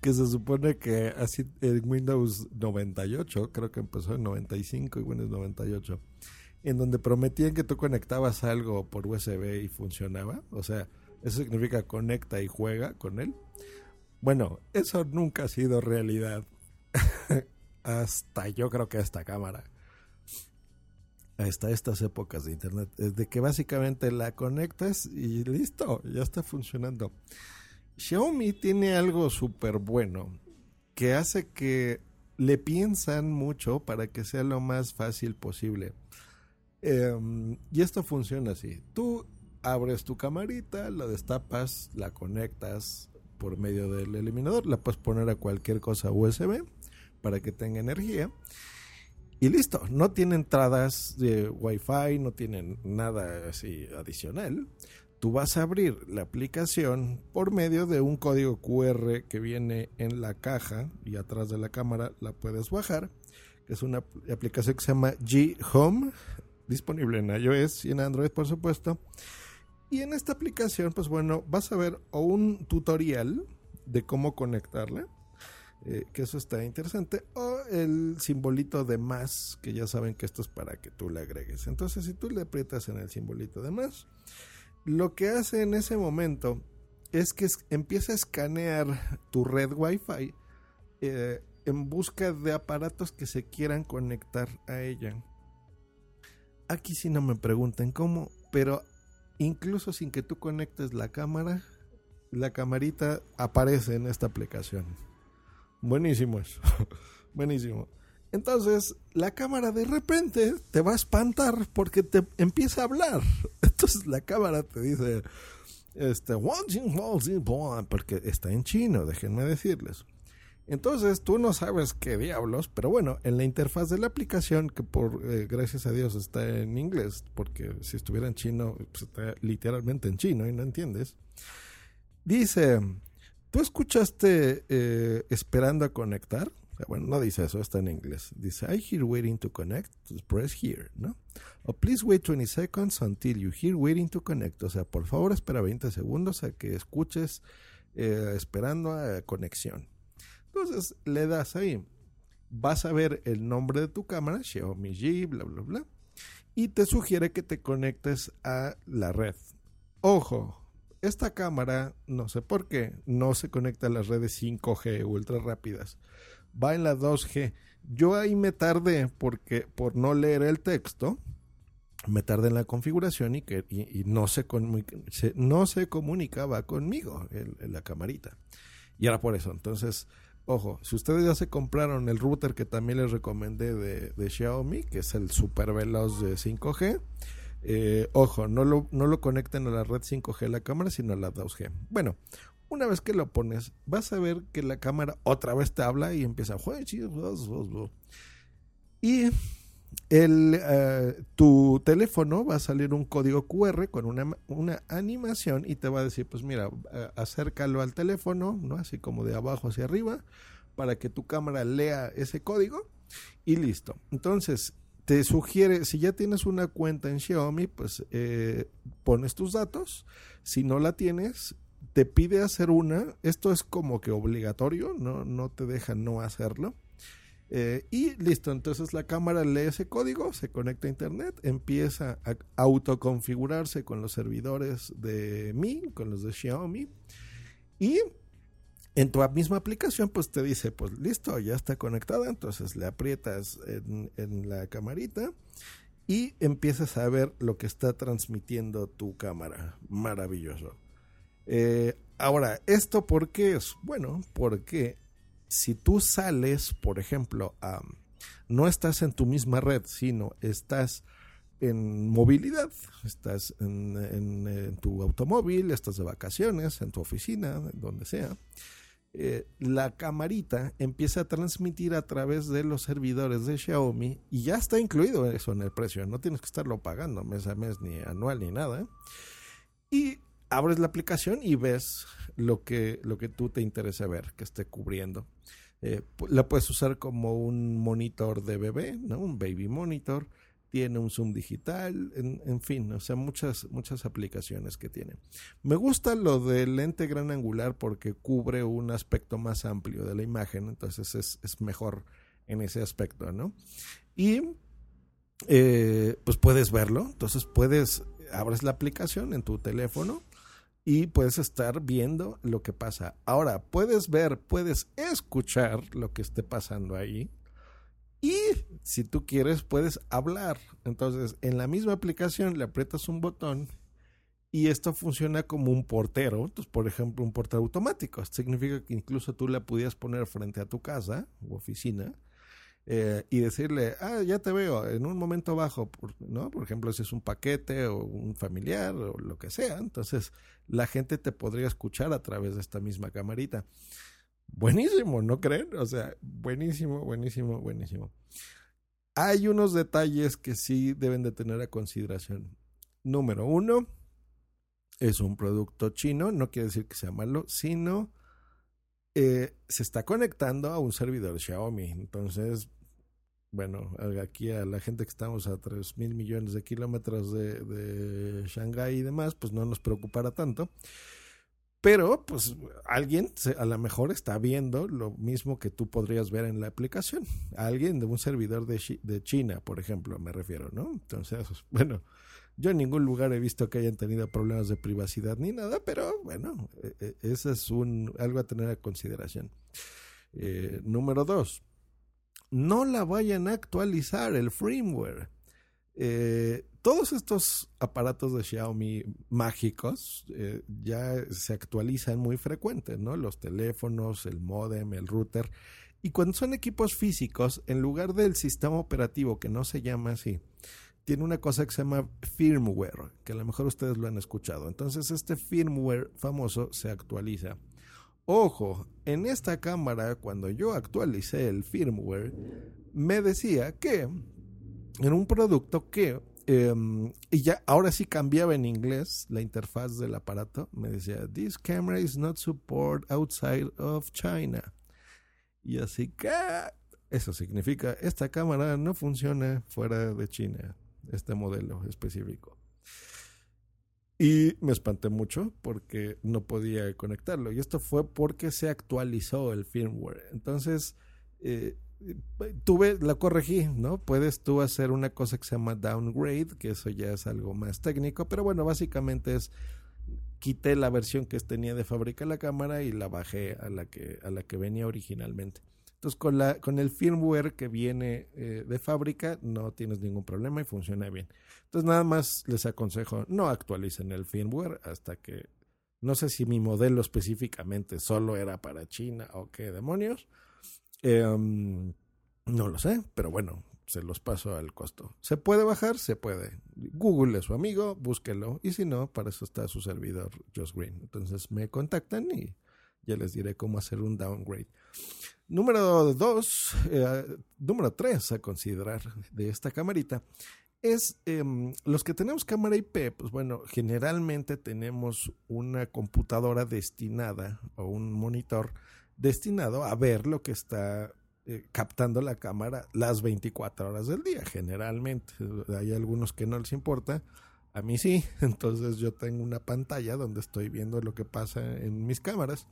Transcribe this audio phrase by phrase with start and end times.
[0.07, 5.29] que se supone que así en Windows 98, creo que empezó en 95 y Windows
[5.29, 5.99] 98,
[6.63, 10.41] en donde prometían que tú conectabas algo por USB y funcionaba.
[10.51, 10.87] O sea,
[11.23, 13.35] eso significa conecta y juega con él.
[14.21, 16.45] Bueno, eso nunca ha sido realidad.
[17.83, 19.65] hasta yo creo que esta cámara.
[21.35, 22.87] Hasta estas épocas de internet.
[22.97, 27.11] Es de que básicamente la conectas y listo, ya está funcionando.
[27.97, 30.39] Xiaomi tiene algo súper bueno
[30.93, 31.99] que hace que
[32.37, 35.93] le piensan mucho para que sea lo más fácil posible.
[36.81, 38.83] Em, y esto funciona así.
[38.93, 39.25] Tú
[39.63, 45.35] abres tu camarita, la destapas, la conectas por medio del eliminador, la puedes poner a
[45.35, 46.63] cualquier cosa USB
[47.21, 48.31] para que tenga energía.
[49.39, 54.67] Y listo, no tiene entradas de Wi-Fi, no tienen nada así adicional.
[55.19, 60.21] Tú vas a abrir la aplicación por medio de un código QR que viene en
[60.21, 63.09] la caja y atrás de la cámara la puedes bajar,
[63.65, 66.11] que es una aplicación que se llama G Home,
[66.67, 68.99] disponible en iOS y en Android, por supuesto.
[69.89, 73.43] Y en esta aplicación, pues bueno, vas a ver o un tutorial
[73.87, 75.07] de cómo conectarla,
[75.85, 80.43] eh, que eso está interesante, o el simbolito de más, que ya saben que esto
[80.43, 81.65] es para que tú le agregues.
[81.65, 84.07] Entonces, si tú le aprietas en el simbolito de más,
[84.87, 86.61] lo que hace en ese momento
[87.11, 90.33] es que empieza a escanear tu red Wi-Fi
[91.01, 95.21] eh, en busca de aparatos que se quieran conectar a ella.
[96.69, 98.81] Aquí sí no me pregunten cómo, pero
[99.39, 101.63] incluso sin que tú conectes la cámara,
[102.31, 104.85] la camarita aparece en esta aplicación.
[105.81, 106.61] Buenísimo eso.
[107.33, 107.89] Buenísimo.
[108.31, 113.21] Entonces, la cámara de repente te va a espantar porque te empieza a hablar.
[113.61, 115.23] Entonces, la cámara te dice,
[115.95, 116.33] este,
[117.89, 120.05] porque está en chino, déjenme decirles.
[120.67, 124.83] Entonces, tú no sabes qué diablos, pero bueno, en la interfaz de la aplicación, que
[124.83, 129.35] por eh, gracias a Dios está en inglés, porque si estuviera en chino, pues está
[129.39, 131.15] literalmente en chino y no entiendes.
[132.25, 132.81] Dice,
[133.49, 136.51] ¿tú escuchaste eh, esperando a conectar?
[136.87, 138.31] Bueno, no dice eso, está en inglés.
[138.35, 139.91] Dice, I hear waiting to connect,
[140.27, 141.17] press here, ¿no?
[141.63, 144.61] O please wait 20 seconds until you hear waiting to connect.
[144.63, 147.41] O sea, por favor espera 20 segundos a que escuches
[147.95, 149.87] eh, esperando a conexión.
[150.47, 151.83] Entonces le das ahí.
[152.49, 155.85] Vas a ver el nombre de tu cámara, Xiaomi G, bla, bla, bla.
[156.55, 159.35] Y te sugiere que te conectes a la red.
[160.01, 160.67] Ojo,
[161.01, 165.97] esta cámara, no sé por qué, no se conecta a las redes 5G ultra rápidas.
[166.61, 167.53] Va en la 2G.
[167.89, 171.17] Yo ahí me tardé porque por no leer el texto,
[172.07, 174.45] me tardé en la configuración y, que, y, no, se,
[175.09, 178.37] se- no se comunicaba conmigo el- el- la camarita.
[178.99, 179.51] Y era por eso.
[179.51, 180.07] Entonces,
[180.45, 184.83] ojo, si ustedes ya se compraron el router que también les recomendé de, de Xiaomi,
[184.83, 187.01] que es el super veloz de 5G,
[187.63, 191.17] eh, ojo, no lo, no lo conecten a la red 5G la cámara, sino a
[191.17, 191.71] la 2G.
[191.89, 192.15] Bueno,
[192.69, 196.13] una vez que lo pones, vas a ver que la cámara otra vez te habla
[196.13, 196.57] y empieza.
[199.01, 199.29] Y
[200.09, 205.75] el, eh, tu teléfono va a salir un código QR con una, una animación y
[205.75, 208.75] te va a decir, pues mira, eh, acércalo al teléfono, ¿no?
[208.75, 210.23] Así como de abajo hacia arriba,
[210.75, 212.87] para que tu cámara lea ese código
[213.45, 213.97] y listo.
[214.11, 214.73] Entonces,
[215.05, 218.69] te sugiere, si ya tienes una cuenta en Xiaomi, pues eh,
[219.03, 220.05] pones tus datos.
[220.43, 221.55] Si no la tienes,
[221.93, 223.15] te pide hacer una.
[223.23, 226.75] Esto es como que obligatorio, no, no te deja no hacerlo.
[227.49, 232.35] Eh, y listo, entonces la cámara lee ese código, se conecta a internet, empieza a
[232.57, 236.89] autoconfigurarse con los servidores de Mi, con los de Xiaomi.
[237.79, 238.01] Y
[238.95, 242.29] en tu misma aplicación, pues te dice, pues listo, ya está conectada.
[242.29, 245.31] Entonces le aprietas en, en la camarita
[246.07, 249.77] y empiezas a ver lo que está transmitiendo tu cámara.
[249.87, 250.75] Maravilloso.
[251.47, 253.75] Eh, ahora, ¿esto por qué es?
[253.81, 254.97] Bueno, porque
[255.47, 257.55] si tú sales, por ejemplo,
[258.49, 261.03] no estás en tu misma red, sino estás
[261.59, 262.69] en movilidad,
[263.03, 268.37] estás en, tu automóvil, estás de vacaciones, en tu oficina, donde sea,
[269.13, 274.57] eh, la camarita empieza a transmitir a través de los servidores de Xiaomi y ya
[274.57, 277.99] está incluido eso en el precio, no tienes que estarlo pagando mes a mes ni
[277.99, 278.85] anual ni nada.
[279.89, 284.43] Y abres la aplicación y ves lo que, lo que tú te interesa ver, que
[284.43, 285.27] esté cubriendo.
[285.81, 289.19] Eh, la puedes usar como un monitor de bebé, ¿no?
[289.19, 290.27] Un baby monitor.
[290.69, 295.15] tiene un zoom digital, en, en, fin, o sea, muchas, muchas aplicaciones que tiene.
[295.63, 300.23] Me gusta lo del lente gran angular porque cubre un aspecto más amplio de la
[300.23, 302.03] imagen, entonces es, es mejor
[302.47, 303.53] en ese aspecto, ¿no?
[304.15, 304.41] Y
[305.47, 310.23] eh, pues puedes verlo, entonces puedes, abres la aplicación en tu teléfono
[310.89, 313.17] y puedes estar viendo lo que pasa.
[313.25, 317.29] Ahora, puedes ver, puedes escuchar lo que esté pasando ahí.
[318.21, 318.37] Y
[318.83, 320.57] si tú quieres, puedes hablar.
[320.85, 323.67] Entonces, en la misma aplicación le aprietas un botón
[324.49, 326.45] y esto funciona como un portero.
[326.45, 328.21] Entonces, por ejemplo, un portero automático.
[328.21, 332.17] Esto significa que incluso tú la pudieras poner frente a tu casa u oficina
[332.89, 336.49] eh, y decirle, ah, ya te veo en un momento bajo, ¿no?
[336.49, 339.77] Por ejemplo, si es un paquete o un familiar o lo que sea.
[339.77, 340.31] Entonces,
[340.67, 343.65] la gente te podría escuchar a través de esta misma camarita.
[344.47, 345.67] Buenísimo, ¿no creen?
[345.75, 348.13] O sea, buenísimo, buenísimo, buenísimo.
[349.15, 352.55] Hay unos detalles que sí deben de tener a consideración.
[353.03, 353.85] Número uno,
[355.01, 358.13] es un producto chino, no quiere decir que sea malo, sino
[359.13, 361.91] eh, se está conectando a un servidor Xiaomi.
[361.91, 362.69] Entonces,
[363.51, 368.47] bueno, aquí a la gente que estamos a 3 mil millones de kilómetros de, de
[368.47, 370.69] Shanghái y demás, pues no nos preocupará tanto.
[371.81, 376.59] Pero, pues, alguien a lo mejor está viendo lo mismo que tú podrías ver en
[376.59, 377.23] la aplicación.
[377.55, 380.91] Alguien de un servidor de, de China, por ejemplo, me refiero, ¿no?
[380.91, 382.01] Entonces, bueno,
[382.57, 386.21] yo en ningún lugar he visto que hayan tenido problemas de privacidad ni nada, pero
[386.23, 389.51] bueno, e, e, eso es un, algo a tener a consideración.
[390.33, 391.63] Eh, número dos,
[392.51, 395.29] no la vayan a actualizar el firmware.
[395.95, 403.17] Eh, todos estos aparatos de Xiaomi mágicos eh, ya se actualizan muy frecuente, ¿no?
[403.17, 405.49] Los teléfonos, el modem, el router.
[406.01, 410.39] Y cuando son equipos físicos, en lugar del sistema operativo, que no se llama así,
[411.03, 414.67] tiene una cosa que se llama firmware, que a lo mejor ustedes lo han escuchado.
[414.67, 417.57] Entonces este firmware famoso se actualiza.
[418.29, 422.33] Ojo, en esta cámara, cuando yo actualicé el firmware,
[422.91, 429.27] me decía que en un producto que, um, y ya ahora sí cambiaba en inglés
[429.29, 434.73] la interfaz del aparato, me decía, this camera is not support outside of China.
[435.63, 436.29] Y así que,
[437.09, 440.75] eso significa, esta cámara no funciona fuera de China,
[441.13, 442.57] este modelo específico.
[444.19, 447.51] Y me espanté mucho porque no podía conectarlo.
[447.51, 450.23] Y esto fue porque se actualizó el firmware.
[450.31, 450.95] Entonces,
[451.39, 451.77] eh,
[452.63, 453.99] tuve, la corregí, ¿no?
[453.99, 457.81] Puedes tú hacer una cosa que se llama downgrade, que eso ya es algo más
[457.81, 459.51] técnico, pero bueno, básicamente es
[460.39, 464.19] quité la versión que tenía de fábrica la cámara y la bajé a la que,
[464.23, 465.61] a la que venía originalmente.
[465.97, 470.61] Entonces, con, la, con el firmware que viene eh, de fábrica, no tienes ningún problema
[470.61, 471.27] y funciona bien.
[471.65, 475.49] Entonces, nada más les aconsejo, no actualicen el firmware hasta que,
[475.99, 480.27] no sé si mi modelo específicamente solo era para China o qué demonios.
[481.01, 481.93] Em,
[482.45, 485.15] no lo sé, pero bueno, se los paso al costo.
[485.21, 485.97] ¿Se puede bajar?
[485.97, 486.61] Se puede.
[486.75, 488.59] Google es su amigo, búsquelo.
[488.61, 490.99] Y si no, para eso está su servidor, Just Green.
[491.01, 492.55] Entonces me contactan y
[493.01, 494.67] ya les diré cómo hacer un downgrade.
[495.47, 500.21] Número dos, eh, número tres a considerar de esta camarita
[500.81, 507.85] es em, los que tenemos cámara IP, pues bueno, generalmente tenemos una computadora destinada o
[507.85, 508.73] un monitor
[509.15, 511.11] destinado a ver lo que está
[511.45, 515.33] eh, captando la cámara las 24 horas del día, generalmente.
[515.77, 517.23] Hay algunos que no les importa,
[517.73, 522.05] a mí sí, entonces yo tengo una pantalla donde estoy viendo lo que pasa en
[522.05, 522.67] mis cámaras.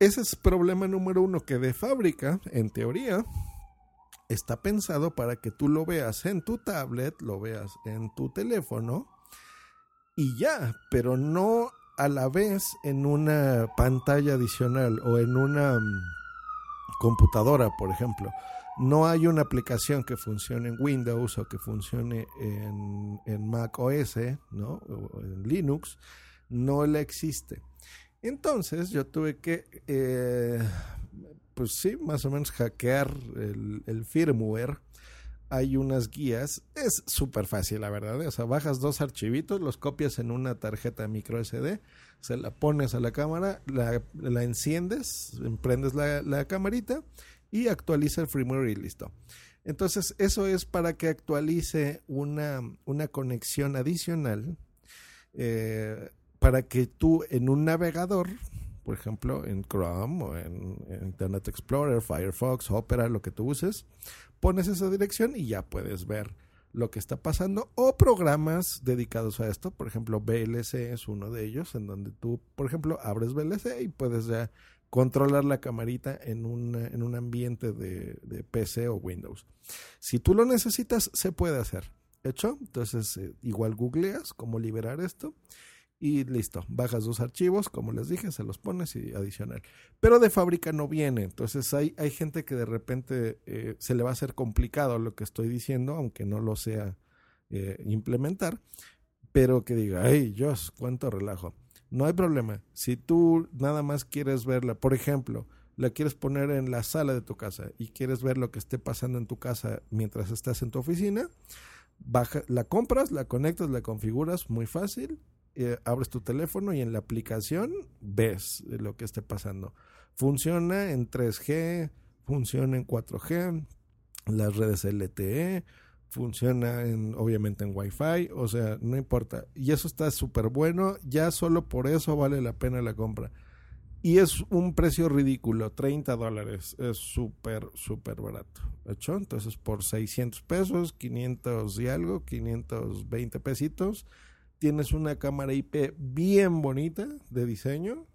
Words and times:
Ese 0.00 0.20
es 0.20 0.36
problema 0.36 0.86
número 0.86 1.22
uno 1.22 1.40
que 1.40 1.58
de 1.58 1.74
fábrica, 1.74 2.40
en 2.52 2.70
teoría, 2.70 3.24
está 4.28 4.62
pensado 4.62 5.16
para 5.16 5.34
que 5.36 5.50
tú 5.50 5.68
lo 5.68 5.84
veas 5.84 6.24
en 6.24 6.40
tu 6.42 6.58
tablet, 6.58 7.20
lo 7.20 7.40
veas 7.40 7.72
en 7.84 8.14
tu 8.14 8.28
teléfono 8.28 9.08
y 10.14 10.38
ya, 10.38 10.72
pero 10.88 11.16
no 11.16 11.72
a 11.96 12.08
la 12.08 12.28
vez 12.28 12.62
en 12.84 13.06
una 13.06 13.66
pantalla 13.76 14.34
adicional 14.34 15.00
o 15.00 15.18
en 15.18 15.36
una 15.36 15.80
mm, 15.80 16.98
computadora, 17.00 17.68
por 17.76 17.90
ejemplo. 17.90 18.30
No 18.78 19.08
hay 19.08 19.26
una 19.26 19.42
aplicación 19.42 20.04
que 20.04 20.16
funcione 20.16 20.68
en 20.68 20.76
Windows 20.78 21.38
o 21.38 21.48
que 21.48 21.58
funcione 21.58 22.28
en, 22.38 23.50
Mac 23.50 23.76
OS, 23.80 24.16
¿no? 24.52 24.80
O 24.88 25.20
en 25.22 25.42
Linux. 25.42 25.98
No 26.48 26.86
la 26.86 27.00
existe. 27.00 27.62
Entonces 28.22 28.90
yo 28.90 29.06
tuve 29.06 29.36
que, 29.36 29.64
eh, 29.86 30.60
pues 31.54 31.72
sí, 31.72 31.96
más 31.96 32.24
o 32.24 32.30
menos 32.30 32.50
hackear 32.50 33.14
el, 33.36 34.04
firmware. 34.04 34.78
Hay 35.50 35.76
unas 35.76 36.10
guías, 36.10 36.62
es 36.74 37.02
súper 37.06 37.46
fácil, 37.46 37.80
la 37.80 37.90
verdad. 37.90 38.20
O 38.20 38.30
sea, 38.30 38.44
bajas 38.44 38.80
dos 38.80 39.00
archivitos, 39.00 39.60
los 39.60 39.78
copias 39.78 40.18
en 40.18 40.30
una 40.30 40.56
tarjeta 40.56 41.08
micro 41.08 41.42
SD, 41.42 41.80
se 42.20 42.36
la 42.36 42.50
pones 42.50 42.94
a 42.94 43.00
la 43.00 43.12
cámara, 43.12 43.62
la, 43.66 44.02
la 44.14 44.42
enciendes, 44.42 45.40
emprendes 45.42 45.94
la, 45.94 46.20
la 46.22 46.46
camarita 46.46 47.02
y 47.50 47.68
actualiza 47.68 48.20
el 48.20 48.26
firmware 48.26 48.68
y 48.68 48.74
listo. 48.74 49.10
Entonces, 49.64 50.14
eso 50.18 50.46
es 50.46 50.64
para 50.64 50.96
que 50.98 51.08
actualice 51.08 52.02
una, 52.08 52.60
una 52.84 53.08
conexión 53.08 53.76
adicional 53.76 54.58
eh, 55.34 56.10
para 56.38 56.62
que 56.62 56.86
tú 56.86 57.24
en 57.30 57.48
un 57.48 57.64
navegador, 57.64 58.28
por 58.84 58.96
ejemplo, 58.96 59.44
en 59.44 59.64
Chrome 59.64 60.24
o 60.24 60.36
en, 60.36 60.76
Internet 61.02 61.48
Explorer, 61.48 62.00
Firefox, 62.00 62.70
Opera, 62.70 63.08
lo 63.08 63.22
que 63.22 63.30
tú 63.30 63.46
uses, 63.50 63.86
pones 64.40 64.68
esa 64.68 64.88
dirección 64.90 65.34
y 65.36 65.46
ya 65.46 65.62
puedes 65.62 66.06
ver 66.06 66.34
lo 66.72 66.90
que 66.90 66.98
está 66.98 67.16
pasando 67.16 67.70
o 67.74 67.96
programas 67.96 68.82
dedicados 68.84 69.40
a 69.40 69.48
esto. 69.48 69.70
Por 69.70 69.88
ejemplo, 69.88 70.20
VLC 70.20 70.92
es 70.92 71.08
uno 71.08 71.30
de 71.30 71.44
ellos, 71.44 71.74
en 71.74 71.86
donde 71.86 72.12
tú, 72.12 72.40
por 72.54 72.66
ejemplo, 72.66 72.98
abres 73.02 73.32
VLC 73.32 73.82
y 73.82 73.88
puedes 73.88 74.26
ya 74.26 74.50
controlar 74.90 75.44
la 75.44 75.60
camarita 75.60 76.18
en 76.22 76.46
un, 76.46 76.74
en 76.74 77.02
un 77.02 77.14
ambiente 77.14 77.72
de, 77.72 78.18
de 78.22 78.42
PC 78.44 78.88
o 78.88 78.94
Windows. 78.94 79.44
Si 79.98 80.18
tú 80.18 80.34
lo 80.34 80.44
necesitas, 80.44 81.10
se 81.12 81.32
puede 81.32 81.58
hacer. 81.58 81.90
¿Hecho? 82.24 82.58
Entonces, 82.60 83.16
eh, 83.16 83.34
igual 83.42 83.74
googleas 83.74 84.34
cómo 84.34 84.58
liberar 84.58 85.00
esto 85.00 85.34
y 86.00 86.24
listo. 86.24 86.64
Bajas 86.68 87.04
dos 87.04 87.20
archivos, 87.20 87.68
como 87.68 87.92
les 87.92 88.08
dije, 88.08 88.30
se 88.32 88.44
los 88.44 88.58
pones 88.58 88.94
y 88.96 89.14
adicional. 89.14 89.62
Pero 90.00 90.18
de 90.18 90.30
fábrica 90.30 90.72
no 90.72 90.88
viene. 90.88 91.22
Entonces, 91.22 91.72
hay, 91.74 91.94
hay 91.98 92.10
gente 92.10 92.44
que 92.44 92.54
de 92.54 92.64
repente 92.64 93.40
eh, 93.46 93.76
se 93.78 93.94
le 93.94 94.02
va 94.02 94.10
a 94.10 94.12
hacer 94.12 94.34
complicado 94.34 94.98
lo 94.98 95.14
que 95.14 95.24
estoy 95.24 95.48
diciendo, 95.48 95.94
aunque 95.94 96.24
no 96.24 96.40
lo 96.40 96.56
sea 96.56 96.96
eh, 97.50 97.82
implementar. 97.84 98.60
Pero 99.32 99.64
que 99.64 99.74
diga, 99.74 100.04
ay, 100.04 100.32
Dios, 100.32 100.72
cuánto 100.78 101.10
relajo. 101.10 101.54
No 101.90 102.04
hay 102.04 102.12
problema. 102.12 102.62
Si 102.72 102.96
tú 102.96 103.48
nada 103.52 103.82
más 103.82 104.04
quieres 104.04 104.44
verla, 104.44 104.74
por 104.74 104.94
ejemplo, 104.94 105.46
la 105.76 105.90
quieres 105.90 106.14
poner 106.14 106.50
en 106.50 106.70
la 106.70 106.82
sala 106.82 107.14
de 107.14 107.22
tu 107.22 107.36
casa 107.36 107.70
y 107.78 107.88
quieres 107.88 108.22
ver 108.22 108.36
lo 108.36 108.50
que 108.50 108.58
esté 108.58 108.78
pasando 108.78 109.16
en 109.16 109.26
tu 109.26 109.38
casa 109.38 109.82
mientras 109.90 110.30
estás 110.30 110.60
en 110.62 110.70
tu 110.70 110.80
oficina, 110.80 111.28
baja, 111.98 112.42
la 112.48 112.64
compras, 112.64 113.10
la 113.10 113.26
conectas, 113.26 113.70
la 113.70 113.80
configuras, 113.80 114.50
muy 114.50 114.66
fácil, 114.66 115.20
eh, 115.60 115.78
abres 115.84 116.08
tu 116.08 116.20
teléfono 116.20 116.72
y 116.72 116.80
en 116.80 116.92
la 116.92 117.00
aplicación 117.00 117.72
ves 118.00 118.62
lo 118.68 118.96
que 118.96 119.04
esté 119.04 119.22
pasando. 119.22 119.74
Funciona 120.14 120.92
en 120.92 121.10
3G, 121.10 121.90
funciona 122.24 122.76
en 122.76 122.86
4G, 122.86 123.66
las 124.26 124.56
redes 124.56 124.84
LTE, 124.84 125.64
funciona 126.10 126.82
en, 126.82 127.14
obviamente 127.16 127.64
en 127.64 127.72
Wi-Fi, 127.74 128.30
o 128.34 128.46
sea, 128.46 128.78
no 128.80 128.96
importa. 128.96 129.46
Y 129.54 129.72
eso 129.72 129.88
está 129.88 130.10
súper 130.12 130.48
bueno, 130.48 130.96
ya 131.02 131.30
solo 131.32 131.68
por 131.68 131.88
eso 131.88 132.16
vale 132.16 132.40
la 132.40 132.52
pena 132.52 132.80
la 132.80 132.94
compra. 132.94 133.32
Y 134.00 134.18
es 134.18 134.44
un 134.50 134.74
precio 134.74 135.08
ridículo, 135.08 135.72
30 135.72 136.14
dólares. 136.14 136.76
Es 136.78 136.98
súper, 136.98 137.68
súper 137.74 138.20
barato. 138.20 138.60
¿Hecho? 138.84 139.16
Entonces 139.16 139.56
por 139.56 139.82
600 139.82 140.40
pesos, 140.42 140.92
500 140.92 141.80
y 141.80 141.88
algo, 141.88 142.24
520 142.24 143.40
pesitos, 143.40 144.06
tienes 144.58 144.92
una 144.92 145.16
cámara 145.16 145.52
IP 145.54 145.94
bien 145.98 146.62
bonita 146.62 147.08
de 147.30 147.46
diseño. 147.46 148.06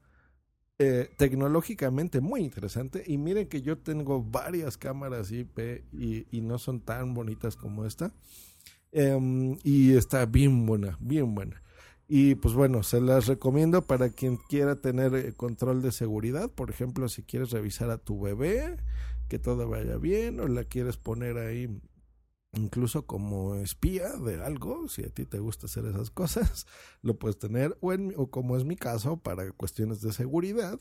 eh, 0.80 1.10
tecnológicamente 1.18 2.20
muy 2.20 2.42
interesante. 2.42 3.04
Y 3.06 3.18
miren 3.18 3.48
que 3.48 3.62
yo 3.62 3.78
tengo 3.78 4.24
varias 4.24 4.78
cámaras 4.78 5.32
IP 5.32 5.86
y, 5.94 6.42
no 6.42 6.58
son 6.58 6.82
tan 6.82 7.14
bonitas 7.14 7.56
como 7.56 7.86
esta. 7.86 8.12
Em, 8.92 9.58
y 9.64 9.94
está 9.96 10.26
bien 10.26 10.66
buena, 10.66 10.98
bien 11.00 11.36
buena. 11.36 11.64
Y 12.08 12.36
pues 12.36 12.54
bueno, 12.54 12.84
se 12.84 13.02
las 13.02 13.28
recomiendo 13.28 13.82
para 13.84 14.10
quien 14.10 14.38
quiera 14.38 14.76
tener 14.76 15.16
eh, 15.16 15.34
control 15.34 15.82
de 15.82 15.92
seguridad. 15.92 16.52
Por 16.52 16.70
ejemplo, 16.70 17.08
si 17.10 17.24
quieres 17.24 17.52
revisar 17.52 17.90
a 17.90 17.98
tu 17.98 18.20
bebé, 18.22 18.78
que 19.30 19.40
todo 19.40 19.68
vaya 19.70 19.98
bien, 19.98 20.40
o 20.40 20.48
la 20.48 20.64
quieres 20.66 20.98
poner 20.98 21.38
ahí 21.38 21.70
incluso 22.54 23.06
como 23.06 23.56
espía 23.56 24.10
de 24.14 24.44
algo, 24.44 24.88
si 24.88 25.04
a 25.04 25.10
ti 25.10 25.26
te 25.26 25.40
gusta 25.40 25.66
hacer 25.66 25.86
esas 25.86 26.10
cosas, 26.12 26.68
lo 27.02 27.18
puedes 27.18 27.38
tener, 27.38 27.78
o, 27.82 28.28
como 28.28 28.58
es 28.58 28.64
mi 28.64 28.76
caso, 28.76 29.18
para 29.18 29.52
cuestiones 29.52 30.02
de 30.02 30.14
seguridad, 30.14 30.80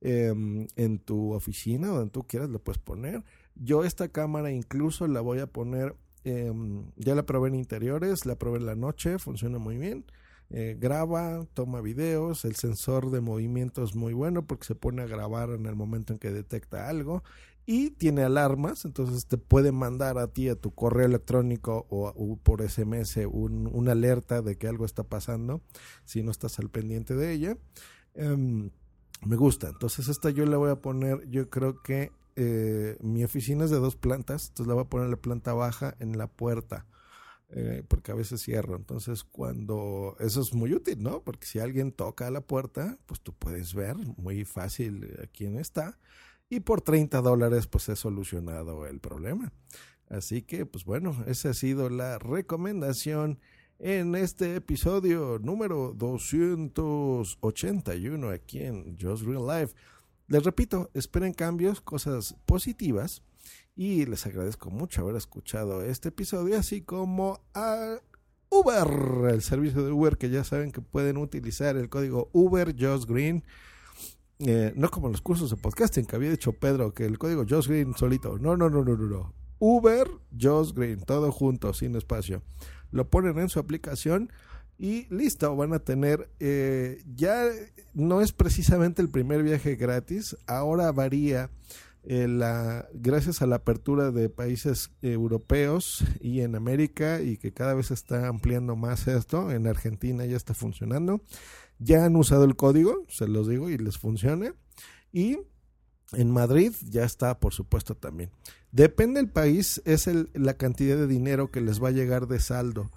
em, 0.00 0.68
en 0.76 0.98
tu 0.98 1.32
oficina, 1.32 1.88
donde 1.88 2.10
tú 2.10 2.26
quieras, 2.26 2.48
lo 2.50 2.60
puedes 2.60 2.78
poner. 2.78 3.24
Yo 3.56 3.84
esta 3.84 4.08
cámara 4.08 4.52
incluso 4.52 5.06
la 5.08 5.20
voy 5.20 5.40
a 5.40 5.48
poner, 5.48 5.96
em, 6.24 6.90
ya 6.96 7.14
la 7.14 7.26
probé 7.26 7.48
en 7.48 7.56
interiores, 7.56 8.24
la 8.24 8.36
probé 8.36 8.58
en 8.58 8.66
la 8.66 8.76
noche, 8.76 9.18
funciona 9.18 9.58
muy 9.58 9.76
bien. 9.76 10.04
Eh, 10.50 10.76
graba, 10.78 11.44
toma 11.52 11.82
videos, 11.82 12.44
el 12.46 12.54
sensor 12.56 13.10
de 13.10 13.20
movimiento 13.20 13.82
es 13.82 13.94
muy 13.94 14.14
bueno 14.14 14.46
porque 14.46 14.66
se 14.66 14.74
pone 14.74 15.02
a 15.02 15.06
grabar 15.06 15.50
en 15.50 15.66
el 15.66 15.74
momento 15.74 16.14
en 16.14 16.18
que 16.18 16.30
detecta 16.30 16.88
algo 16.88 17.22
y 17.70 17.90
tiene 17.90 18.22
alarmas, 18.22 18.86
entonces 18.86 19.26
te 19.26 19.36
puede 19.36 19.72
mandar 19.72 20.16
a 20.18 20.28
ti 20.28 20.48
a 20.48 20.56
tu 20.56 20.74
correo 20.74 21.04
electrónico 21.04 21.86
o, 21.90 22.38
por 22.42 22.62
SMS 22.62 23.18
un, 23.30 23.68
una 23.70 23.92
alerta 23.92 24.40
de 24.40 24.56
que 24.56 24.68
algo 24.68 24.86
está 24.86 25.04
pasando 25.04 25.60
si 26.06 26.22
no 26.22 26.30
estás 26.30 26.58
al 26.60 26.70
pendiente 26.70 27.14
de 27.14 27.30
ella. 27.32 27.58
Em, 28.14 28.70
me 29.22 29.36
gusta, 29.36 29.68
entonces 29.68 30.08
esta 30.08 30.30
yo 30.30 30.46
la 30.46 30.56
voy 30.56 30.70
a 30.70 30.80
poner, 30.80 31.28
yo 31.28 31.50
creo 31.50 31.82
que 31.82 32.14
eh, 32.36 32.96
mi 33.02 33.22
oficina 33.24 33.64
es 33.66 33.70
de 33.70 33.78
dos 33.78 33.96
plantas, 33.96 34.48
entonces 34.48 34.68
la 34.68 34.74
voy 34.74 34.84
a 34.84 34.88
poner 34.88 35.06
en 35.06 35.10
la 35.12 35.16
planta 35.18 35.52
baja 35.52 35.94
en 36.00 36.16
la 36.18 36.26
puerta. 36.28 36.86
eh, 37.50 37.82
porque 37.88 38.12
a 38.12 38.14
veces 38.14 38.42
cierro. 38.42 38.76
Entonces, 38.76 39.24
cuando 39.24 40.16
eso 40.20 40.40
es 40.42 40.52
muy 40.54 40.74
útil, 40.74 41.02
¿no? 41.02 41.22
Porque 41.22 41.46
si 41.46 41.58
alguien 41.58 41.92
toca 41.92 42.26
a 42.26 42.30
la 42.30 42.42
puerta, 42.42 42.98
pues 43.06 43.20
tú 43.22 43.32
puedes 43.34 43.74
ver 43.74 43.96
muy 44.16 44.44
fácil 44.44 45.04
eh, 45.04 45.28
quién 45.32 45.56
está. 45.58 45.98
Y 46.50 46.60
por 46.60 46.80
30 46.80 47.20
dólares, 47.20 47.66
pues 47.66 47.88
he 47.88 47.96
solucionado 47.96 48.86
el 48.86 49.00
problema. 49.00 49.52
Así 50.08 50.42
que, 50.42 50.64
pues 50.64 50.84
bueno, 50.84 51.24
esa 51.26 51.50
ha 51.50 51.54
sido 51.54 51.90
la 51.90 52.18
recomendación 52.18 53.40
en 53.78 54.14
este 54.14 54.56
episodio 54.56 55.38
número 55.38 55.92
281 55.94 58.30
aquí 58.30 58.60
en 58.60 58.96
Just 58.98 59.24
Real 59.24 59.46
Life. 59.46 59.74
Les 60.26 60.42
repito, 60.42 60.90
esperen 60.94 61.34
cambios, 61.34 61.80
cosas 61.80 62.34
positivas 62.44 63.22
y 63.76 64.04
les 64.06 64.26
agradezco 64.26 64.70
mucho 64.70 65.02
haber 65.02 65.14
escuchado 65.16 65.82
este 65.82 66.08
episodio, 66.08 66.58
así 66.58 66.82
como 66.82 67.40
a 67.54 68.00
Uber, 68.50 69.30
el 69.30 69.42
servicio 69.42 69.84
de 69.84 69.92
Uber 69.92 70.18
que 70.18 70.30
ya 70.30 70.42
saben 70.42 70.72
que 70.72 70.80
pueden 70.80 71.18
utilizar 71.18 71.76
el 71.76 71.88
código 71.88 72.30
Uber 72.32 72.74
Just 72.78 73.08
Green. 73.08 73.44
Eh, 74.40 74.72
no 74.76 74.88
como 74.90 75.08
los 75.08 75.20
cursos 75.20 75.50
de 75.50 75.56
podcasting 75.56 76.06
que 76.06 76.14
había 76.14 76.30
dicho 76.30 76.52
Pedro, 76.52 76.94
que 76.94 77.04
el 77.04 77.18
código 77.18 77.44
Just 77.48 77.68
Green 77.68 77.94
solito. 77.96 78.38
No, 78.38 78.56
no, 78.56 78.70
no, 78.70 78.84
no, 78.84 78.96
no. 78.96 79.34
Uber 79.58 80.08
Just 80.40 80.76
Green, 80.76 81.00
todo 81.00 81.32
junto, 81.32 81.74
sin 81.74 81.96
espacio. 81.96 82.42
Lo 82.90 83.08
ponen 83.10 83.38
en 83.38 83.48
su 83.48 83.58
aplicación 83.58 84.30
y 84.78 85.12
listo, 85.12 85.54
van 85.56 85.72
a 85.72 85.80
tener, 85.80 86.30
eh, 86.38 87.02
ya 87.16 87.46
no 87.94 88.20
es 88.20 88.32
precisamente 88.32 89.02
el 89.02 89.10
primer 89.10 89.42
viaje 89.42 89.74
gratis, 89.74 90.36
ahora 90.46 90.92
varía 90.92 91.50
eh, 92.04 92.26
gracias 92.94 93.42
a 93.42 93.46
la 93.46 93.56
apertura 93.56 94.12
de 94.12 94.30
países 94.30 94.92
europeos 95.02 96.04
y 96.20 96.42
en 96.42 96.54
América 96.54 97.20
y 97.20 97.38
que 97.38 97.52
cada 97.52 97.74
vez 97.74 97.90
está 97.90 98.28
ampliando 98.28 98.76
más 98.76 99.08
esto, 99.08 99.50
en 99.50 99.66
Argentina 99.66 100.24
ya 100.26 100.36
está 100.36 100.54
funcionando, 100.54 101.22
ya 101.78 102.04
han 102.04 102.16
usado 102.16 102.44
el 102.44 102.56
código, 102.56 103.04
se 103.08 103.28
los 103.28 103.48
digo, 103.48 103.70
y 103.70 103.78
les 103.78 103.98
funciona, 103.98 104.54
y 105.12 105.38
en 106.12 106.30
Madrid 106.30 106.72
ya 106.88 107.04
está, 107.04 107.38
por 107.38 107.52
supuesto, 107.52 107.94
también. 107.94 108.30
Depende 108.72 109.20
del 109.20 109.30
país, 109.30 109.82
es 109.84 110.08
la 110.34 110.54
cantidad 110.54 110.96
de 110.96 111.06
dinero 111.06 111.50
que 111.50 111.60
les 111.60 111.82
va 111.82 111.88
a 111.88 111.92
llegar 111.92 112.26
de 112.26 112.40
saldo. 112.40 112.90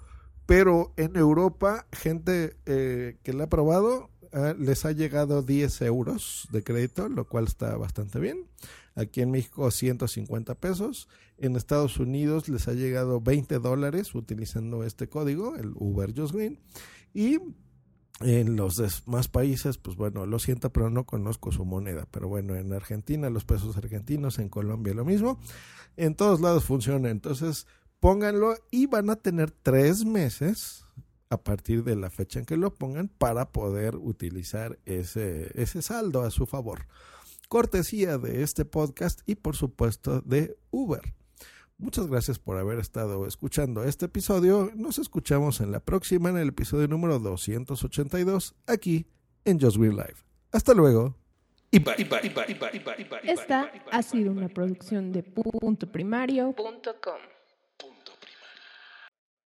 Pero 0.46 0.92
en 0.96 1.16
Europa, 1.16 1.86
gente 1.92 2.56
eh, 2.66 3.18
que 3.22 3.32
la 3.32 3.44
ha 3.44 3.48
probado, 3.48 4.10
eh, 4.32 4.54
les 4.58 4.84
ha 4.84 4.92
llegado 4.92 5.42
10 5.42 5.82
euros 5.82 6.48
de 6.50 6.64
crédito, 6.64 7.08
lo 7.08 7.28
cual 7.28 7.44
está 7.44 7.76
bastante 7.76 8.18
bien. 8.18 8.48
Aquí 8.94 9.20
en 9.20 9.30
México 9.30 9.70
150 9.70 10.54
pesos. 10.56 11.08
En 11.38 11.56
Estados 11.56 11.98
Unidos 11.98 12.48
les 12.48 12.68
ha 12.68 12.72
llegado 12.72 13.20
20 13.20 13.58
dólares 13.58 14.14
utilizando 14.14 14.84
este 14.84 15.08
código, 15.08 15.56
el 15.56 15.72
Uber 15.74 16.12
Just 16.16 16.34
Green. 16.34 16.60
Y 17.14 17.38
en 18.20 18.56
los 18.56 18.76
demás 18.76 19.28
países, 19.28 19.78
pues 19.78 19.96
bueno, 19.96 20.26
lo 20.26 20.38
siento, 20.38 20.70
pero 20.70 20.90
no 20.90 21.04
conozco 21.04 21.52
su 21.52 21.64
moneda. 21.64 22.06
Pero 22.10 22.28
bueno, 22.28 22.54
en 22.54 22.72
Argentina 22.72 23.30
los 23.30 23.44
pesos 23.44 23.76
argentinos, 23.76 24.38
en 24.38 24.48
Colombia 24.48 24.94
lo 24.94 25.04
mismo. 25.04 25.40
En 25.96 26.14
todos 26.14 26.40
lados 26.40 26.64
funciona. 26.64 27.10
Entonces, 27.10 27.66
pónganlo 28.00 28.54
y 28.70 28.86
van 28.86 29.10
a 29.10 29.16
tener 29.16 29.50
tres 29.50 30.04
meses 30.04 30.86
a 31.30 31.38
partir 31.38 31.82
de 31.82 31.96
la 31.96 32.10
fecha 32.10 32.38
en 32.38 32.44
que 32.44 32.56
lo 32.56 32.74
pongan 32.74 33.08
para 33.08 33.50
poder 33.52 33.96
utilizar 33.96 34.78
ese, 34.84 35.50
ese 35.54 35.80
saldo 35.80 36.22
a 36.22 36.30
su 36.30 36.46
favor. 36.46 36.86
Cortesía 37.48 38.18
de 38.18 38.42
este 38.42 38.64
podcast 38.64 39.20
y 39.26 39.36
por 39.36 39.56
supuesto 39.56 40.20
de 40.20 40.56
Uber. 40.70 41.14
Muchas 41.82 42.06
gracias 42.06 42.38
por 42.38 42.56
haber 42.58 42.78
estado 42.78 43.26
escuchando 43.26 43.82
este 43.82 44.06
episodio. 44.06 44.70
Nos 44.76 44.98
escuchamos 44.98 45.60
en 45.60 45.72
la 45.72 45.80
próxima, 45.80 46.30
en 46.30 46.38
el 46.38 46.50
episodio 46.50 46.86
número 46.86 47.18
282, 47.18 48.54
aquí 48.68 49.04
en 49.44 49.60
Just 49.60 49.78
Green 49.78 49.96
Life. 49.96 50.24
Hasta 50.52 50.74
luego. 50.74 51.16
Esta 53.24 53.72
ha 53.90 54.02
sido 54.02 54.30
una 54.30 54.48
producción 54.48 55.10
de 55.10 55.24
puntoprimario.com. 55.24 57.31